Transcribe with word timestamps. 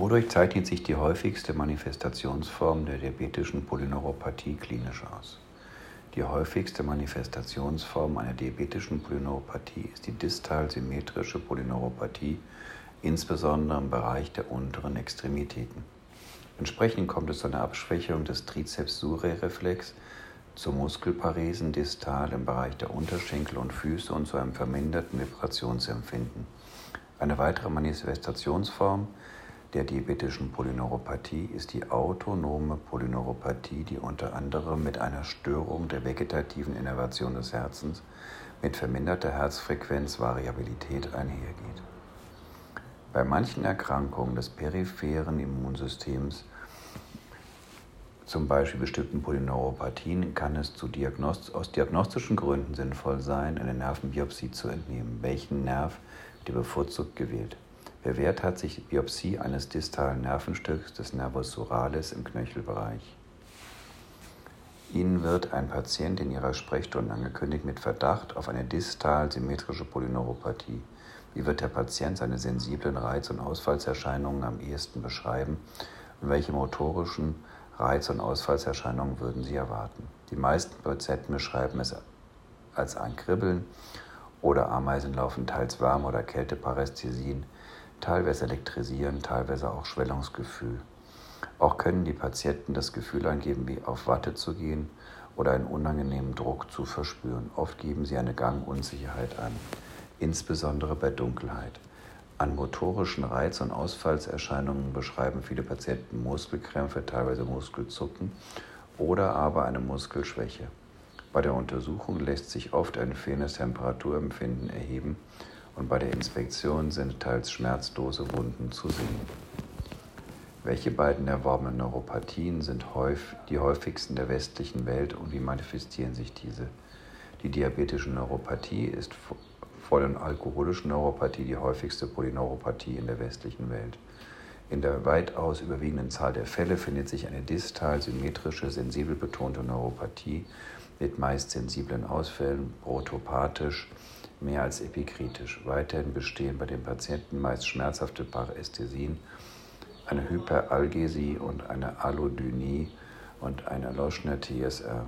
Wodurch 0.00 0.30
zeichnet 0.30 0.66
sich 0.66 0.82
die 0.82 0.96
häufigste 0.96 1.52
Manifestationsform 1.52 2.86
der 2.86 2.96
diabetischen 2.96 3.66
Polyneuropathie 3.66 4.54
klinisch 4.54 5.04
aus? 5.04 5.38
Die 6.14 6.24
häufigste 6.24 6.82
Manifestationsform 6.82 8.16
einer 8.16 8.32
diabetischen 8.32 9.02
Polyneuropathie 9.02 9.90
ist 9.92 10.06
die 10.06 10.12
distal-symmetrische 10.12 11.38
Polyneuropathie, 11.38 12.38
insbesondere 13.02 13.76
im 13.76 13.90
Bereich 13.90 14.32
der 14.32 14.50
unteren 14.50 14.96
Extremitäten. 14.96 15.84
Entsprechend 16.58 17.06
kommt 17.06 17.28
es 17.28 17.40
zu 17.40 17.48
einer 17.48 17.60
Abschwächung 17.60 18.24
des 18.24 18.46
Trizeps-Surae-Reflex, 18.46 19.92
zu 20.54 20.72
Muskelparesen 20.72 21.72
distal 21.72 22.32
im 22.32 22.46
Bereich 22.46 22.74
der 22.78 22.94
Unterschenkel 22.94 23.58
und 23.58 23.74
Füße 23.74 24.14
und 24.14 24.26
zu 24.26 24.38
einem 24.38 24.54
verminderten 24.54 25.20
Vibrationsempfinden. 25.20 26.46
Eine 27.18 27.36
weitere 27.36 27.68
Manifestationsform 27.68 29.06
der 29.72 29.84
diabetischen 29.84 30.50
Polyneuropathie 30.50 31.48
ist 31.54 31.72
die 31.72 31.88
autonome 31.90 32.76
Polyneuropathie, 32.76 33.84
die 33.84 33.98
unter 33.98 34.34
anderem 34.34 34.82
mit 34.82 34.98
einer 34.98 35.22
Störung 35.22 35.86
der 35.86 36.04
vegetativen 36.04 36.74
Innervation 36.76 37.34
des 37.34 37.52
Herzens 37.52 38.02
mit 38.62 38.76
verminderter 38.76 39.30
Herzfrequenzvariabilität 39.30 41.14
einhergeht. 41.14 41.82
Bei 43.12 43.24
manchen 43.24 43.64
Erkrankungen 43.64 44.34
des 44.34 44.48
peripheren 44.48 45.38
Immunsystems, 45.38 46.44
zum 48.26 48.48
Beispiel 48.48 48.80
bestimmten 48.80 49.22
Polyneuropathien, 49.22 50.34
kann 50.34 50.56
es 50.56 50.72
Diagnost 50.74 51.54
aus 51.54 51.72
diagnostischen 51.72 52.36
Gründen 52.36 52.74
sinnvoll 52.74 53.20
sein, 53.20 53.58
eine 53.58 53.74
Nervenbiopsie 53.74 54.50
zu 54.50 54.68
entnehmen. 54.68 55.18
Welchen 55.22 55.64
Nerv 55.64 55.96
wird 56.44 56.56
bevorzugt 56.56 57.16
gewählt? 57.16 57.56
Bewährt 58.02 58.42
hat 58.42 58.58
sich 58.58 58.86
Biopsie 58.86 59.38
eines 59.38 59.68
distalen 59.68 60.22
Nervenstücks 60.22 60.94
des 60.94 61.12
Nervus 61.12 61.50
suralis 61.50 62.12
im 62.12 62.24
Knöchelbereich. 62.24 63.16
Ihnen 64.94 65.22
wird 65.22 65.52
ein 65.52 65.68
Patient 65.68 66.18
in 66.18 66.30
Ihrer 66.30 66.54
Sprechstunde 66.54 67.12
angekündigt 67.12 67.66
mit 67.66 67.78
Verdacht 67.78 68.36
auf 68.36 68.48
eine 68.48 68.64
distal-symmetrische 68.64 69.84
Polyneuropathie. 69.84 70.82
Wie 71.34 71.44
wird 71.44 71.60
der 71.60 71.68
Patient 71.68 72.16
seine 72.16 72.38
sensiblen 72.38 72.96
Reiz- 72.96 73.30
und 73.30 73.38
Ausfallserscheinungen 73.38 74.44
am 74.44 74.60
ehesten 74.60 75.02
beschreiben 75.02 75.58
und 76.22 76.30
welche 76.30 76.52
motorischen 76.52 77.34
Reiz- 77.78 78.08
und 78.08 78.20
Ausfallserscheinungen 78.20 79.20
würden 79.20 79.44
Sie 79.44 79.54
erwarten? 79.54 80.08
Die 80.30 80.36
meisten 80.36 80.74
Patienten 80.82 81.34
beschreiben 81.34 81.78
es 81.80 81.94
als 82.74 82.96
ein 82.96 83.14
Kribbeln 83.14 83.66
oder 84.42 84.70
Ameisen 84.70 85.12
laufen 85.12 85.46
teils 85.46 85.80
warm 85.80 86.06
oder 86.06 86.22
Kälteparästhesien 86.22 87.44
teilweise 88.00 88.44
elektrisieren, 88.44 89.22
teilweise 89.22 89.70
auch 89.70 89.84
Schwellungsgefühl. 89.84 90.80
Auch 91.58 91.78
können 91.78 92.04
die 92.04 92.12
Patienten 92.12 92.74
das 92.74 92.92
Gefühl 92.92 93.26
angeben, 93.26 93.68
wie 93.68 93.78
auf 93.84 94.06
Watte 94.06 94.34
zu 94.34 94.54
gehen 94.54 94.88
oder 95.36 95.52
einen 95.52 95.66
unangenehmen 95.66 96.34
Druck 96.34 96.70
zu 96.70 96.84
verspüren. 96.84 97.50
Oft 97.56 97.78
geben 97.78 98.04
sie 98.04 98.16
eine 98.16 98.34
Gangunsicherheit 98.34 99.38
an, 99.38 99.52
insbesondere 100.18 100.94
bei 100.94 101.10
Dunkelheit. 101.10 101.78
An 102.38 102.54
motorischen 102.54 103.24
Reiz- 103.24 103.60
und 103.60 103.70
Ausfallserscheinungen 103.70 104.94
beschreiben 104.94 105.42
viele 105.42 105.62
Patienten 105.62 106.22
Muskelkrämpfe, 106.22 107.04
teilweise 107.04 107.44
Muskelzucken 107.44 108.32
oder 108.96 109.34
aber 109.34 109.66
eine 109.66 109.80
Muskelschwäche. 109.80 110.68
Bei 111.32 111.42
der 111.42 111.54
Untersuchung 111.54 112.18
lässt 112.18 112.50
sich 112.50 112.72
oft 112.72 112.98
ein 112.98 113.14
fehlendes 113.14 113.54
Temperaturempfinden 113.54 114.70
erheben 114.70 115.16
und 115.80 115.88
bei 115.88 115.98
der 115.98 116.12
Inspektion 116.12 116.90
sind 116.90 117.20
teils 117.20 117.50
schmerzlose 117.50 118.30
Wunden 118.36 118.70
zu 118.70 118.90
sehen. 118.90 119.20
Welche 120.62 120.90
beiden 120.90 121.26
erworbenen 121.26 121.78
Neuropathien 121.78 122.60
sind 122.60 122.84
die 123.48 123.58
häufigsten 123.58 124.14
der 124.14 124.28
westlichen 124.28 124.84
Welt 124.84 125.14
und 125.14 125.32
wie 125.32 125.40
manifestieren 125.40 126.14
sich 126.14 126.34
diese? 126.34 126.68
Die 127.42 127.48
diabetische 127.48 128.10
Neuropathie 128.10 128.84
ist 128.84 129.14
vor 129.14 130.00
der 130.00 130.20
alkoholischen 130.20 130.90
Neuropathie 130.90 131.44
die 131.44 131.56
häufigste 131.56 132.06
Polyneuropathie 132.06 132.96
in 132.96 133.06
der 133.06 133.18
westlichen 133.18 133.70
Welt. 133.70 133.96
In 134.68 134.82
der 134.82 135.06
weitaus 135.06 135.62
überwiegenden 135.62 136.10
Zahl 136.10 136.34
der 136.34 136.44
Fälle 136.44 136.76
findet 136.76 137.08
sich 137.08 137.26
eine 137.26 137.40
distal 137.40 138.02
symmetrische, 138.02 138.70
sensibel 138.70 139.14
betonte 139.14 139.62
Neuropathie 139.62 140.44
mit 140.98 141.18
meist 141.18 141.50
sensiblen 141.52 142.04
Ausfällen, 142.04 142.74
protopathisch, 142.82 143.88
mehr 144.42 144.62
als 144.62 144.80
epikritisch. 144.80 145.60
Weiterhin 145.64 146.12
bestehen 146.12 146.58
bei 146.58 146.66
den 146.66 146.82
Patienten 146.82 147.40
meist 147.40 147.66
schmerzhafte 147.66 148.24
Parästhesien, 148.24 149.18
eine 150.06 150.28
Hyperalgesie 150.28 151.36
und 151.38 151.68
eine 151.68 152.02
Allodynie 152.02 152.88
und 153.40 153.68
ein 153.68 153.82
erloschener 153.82 154.40
TSR. 154.40 155.06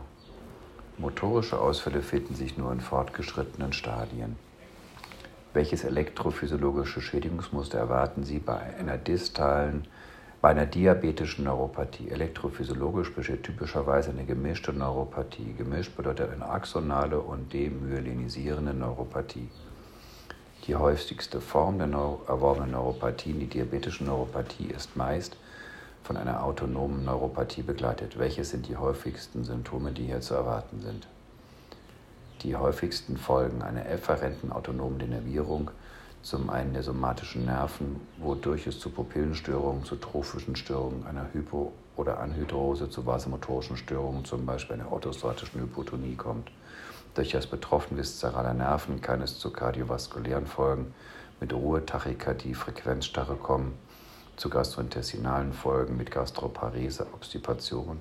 Motorische 0.98 1.58
Ausfälle 1.58 2.02
finden 2.02 2.34
sich 2.34 2.56
nur 2.56 2.72
in 2.72 2.80
fortgeschrittenen 2.80 3.72
Stadien. 3.72 4.36
Welches 5.54 5.84
elektrophysiologische 5.84 7.00
Schädigungsmuster 7.00 7.78
erwarten 7.78 8.24
Sie 8.24 8.38
bei 8.38 8.58
einer 8.58 8.96
distalen 8.96 9.86
bei 10.42 10.50
einer 10.50 10.66
diabetischen 10.66 11.44
Neuropathie, 11.44 12.10
elektrophysiologisch 12.10 13.14
besteht 13.14 13.44
typischerweise 13.44 14.10
eine 14.10 14.24
gemischte 14.24 14.72
Neuropathie. 14.72 15.54
Gemischt 15.56 15.96
bedeutet 15.96 16.32
eine 16.32 16.48
axonale 16.48 17.20
und 17.20 17.52
demyelinisierende 17.52 18.74
Neuropathie. 18.74 19.48
Die 20.66 20.74
häufigste 20.74 21.40
Form 21.40 21.78
der 21.78 21.86
Neu 21.86 22.16
erworbenen 22.26 22.72
Neuropathien, 22.72 23.38
die 23.38 23.46
diabetische 23.46 24.02
Neuropathie, 24.02 24.66
ist 24.66 24.96
meist 24.96 25.36
von 26.02 26.16
einer 26.16 26.42
autonomen 26.42 27.04
Neuropathie 27.04 27.62
begleitet. 27.62 28.18
Welche 28.18 28.42
sind 28.42 28.66
die 28.66 28.76
häufigsten 28.76 29.44
Symptome, 29.44 29.92
die 29.92 30.06
hier 30.06 30.22
zu 30.22 30.34
erwarten 30.34 30.80
sind? 30.80 31.06
Die 32.42 32.56
häufigsten 32.56 33.16
Folgen 33.16 33.62
einer 33.62 33.86
efferenten 33.86 34.50
autonomen 34.50 34.98
Denervierung 34.98 35.70
zum 36.22 36.50
einen 36.50 36.72
der 36.72 36.84
somatischen 36.84 37.44
Nerven, 37.44 38.00
wodurch 38.18 38.66
es 38.66 38.78
zu 38.78 38.90
Pupillenstörungen, 38.90 39.84
zu 39.84 39.96
trophischen 39.96 40.54
Störungen, 40.54 41.04
einer 41.06 41.26
Hypo- 41.32 41.72
oder 41.96 42.20
Anhydrose, 42.20 42.88
zu 42.88 43.04
vasomotorischen 43.04 43.76
Störungen, 43.76 44.24
zum 44.24 44.46
Beispiel 44.46 44.76
einer 44.76 44.92
orthostatischen 44.92 45.60
Hypotonie 45.60 46.14
kommt. 46.14 46.50
Durch 47.14 47.30
das 47.30 47.46
Betroffen 47.46 47.98
viszeraler 47.98 48.54
Nerven 48.54 49.00
kann 49.00 49.20
es 49.20 49.38
zu 49.38 49.50
kardiovaskulären 49.50 50.46
Folgen 50.46 50.94
mit 51.40 51.52
Ruhe, 51.52 51.84
Tachykardie, 51.84 52.54
Frequenzstarre 52.54 53.34
kommen, 53.34 53.74
zu 54.36 54.48
gastrointestinalen 54.48 55.52
Folgen 55.52 55.96
mit 55.96 56.10
Gastroparese, 56.10 57.06
Obstipation 57.12 58.00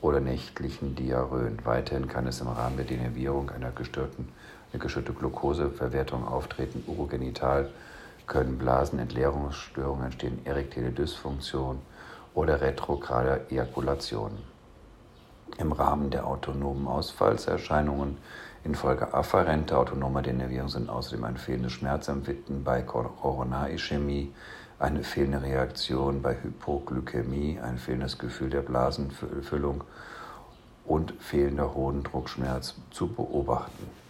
oder 0.00 0.20
nächtlichen 0.20 0.94
Diarrhöen. 0.94 1.58
Weiterhin 1.64 2.08
kann 2.08 2.26
es 2.26 2.40
im 2.40 2.48
Rahmen 2.48 2.76
der 2.76 2.84
Denervierung 2.84 3.50
einer 3.50 3.72
gestörten 3.72 4.28
eine 4.74 4.82
gestörte 4.82 5.12
Glukoseverwertung 5.12 6.26
auftreten, 6.26 6.82
urogenital 6.88 7.70
können 8.26 8.58
Blasenentleerungsstörungen 8.58 10.06
entstehen, 10.06 10.40
erektile 10.44 10.90
Dysfunktion 10.90 11.78
oder 12.34 12.60
retrograde 12.60 13.46
Ejakulation. 13.50 14.32
Im 15.58 15.70
Rahmen 15.70 16.10
der 16.10 16.26
autonomen 16.26 16.88
Ausfallserscheinungen 16.88 18.18
infolge 18.64 19.14
afferenter 19.14 19.78
autonomer 19.78 20.22
Denervierung 20.22 20.68
sind 20.68 20.90
außerdem 20.90 21.22
ein 21.22 21.36
fehlendes 21.36 21.74
Schmerzempfinden 21.74 22.64
bei 22.64 22.82
Koronarischämie, 22.82 24.32
eine 24.80 25.04
fehlende 25.04 25.42
Reaktion 25.42 26.20
bei 26.20 26.36
Hypoglykämie, 26.42 27.60
ein 27.60 27.78
fehlendes 27.78 28.18
Gefühl 28.18 28.50
der 28.50 28.62
Blasenfüllung 28.62 29.84
und 30.84 31.14
fehlender 31.20 31.76
Hodendruckschmerz 31.76 32.74
zu 32.90 33.06
beobachten. 33.06 34.03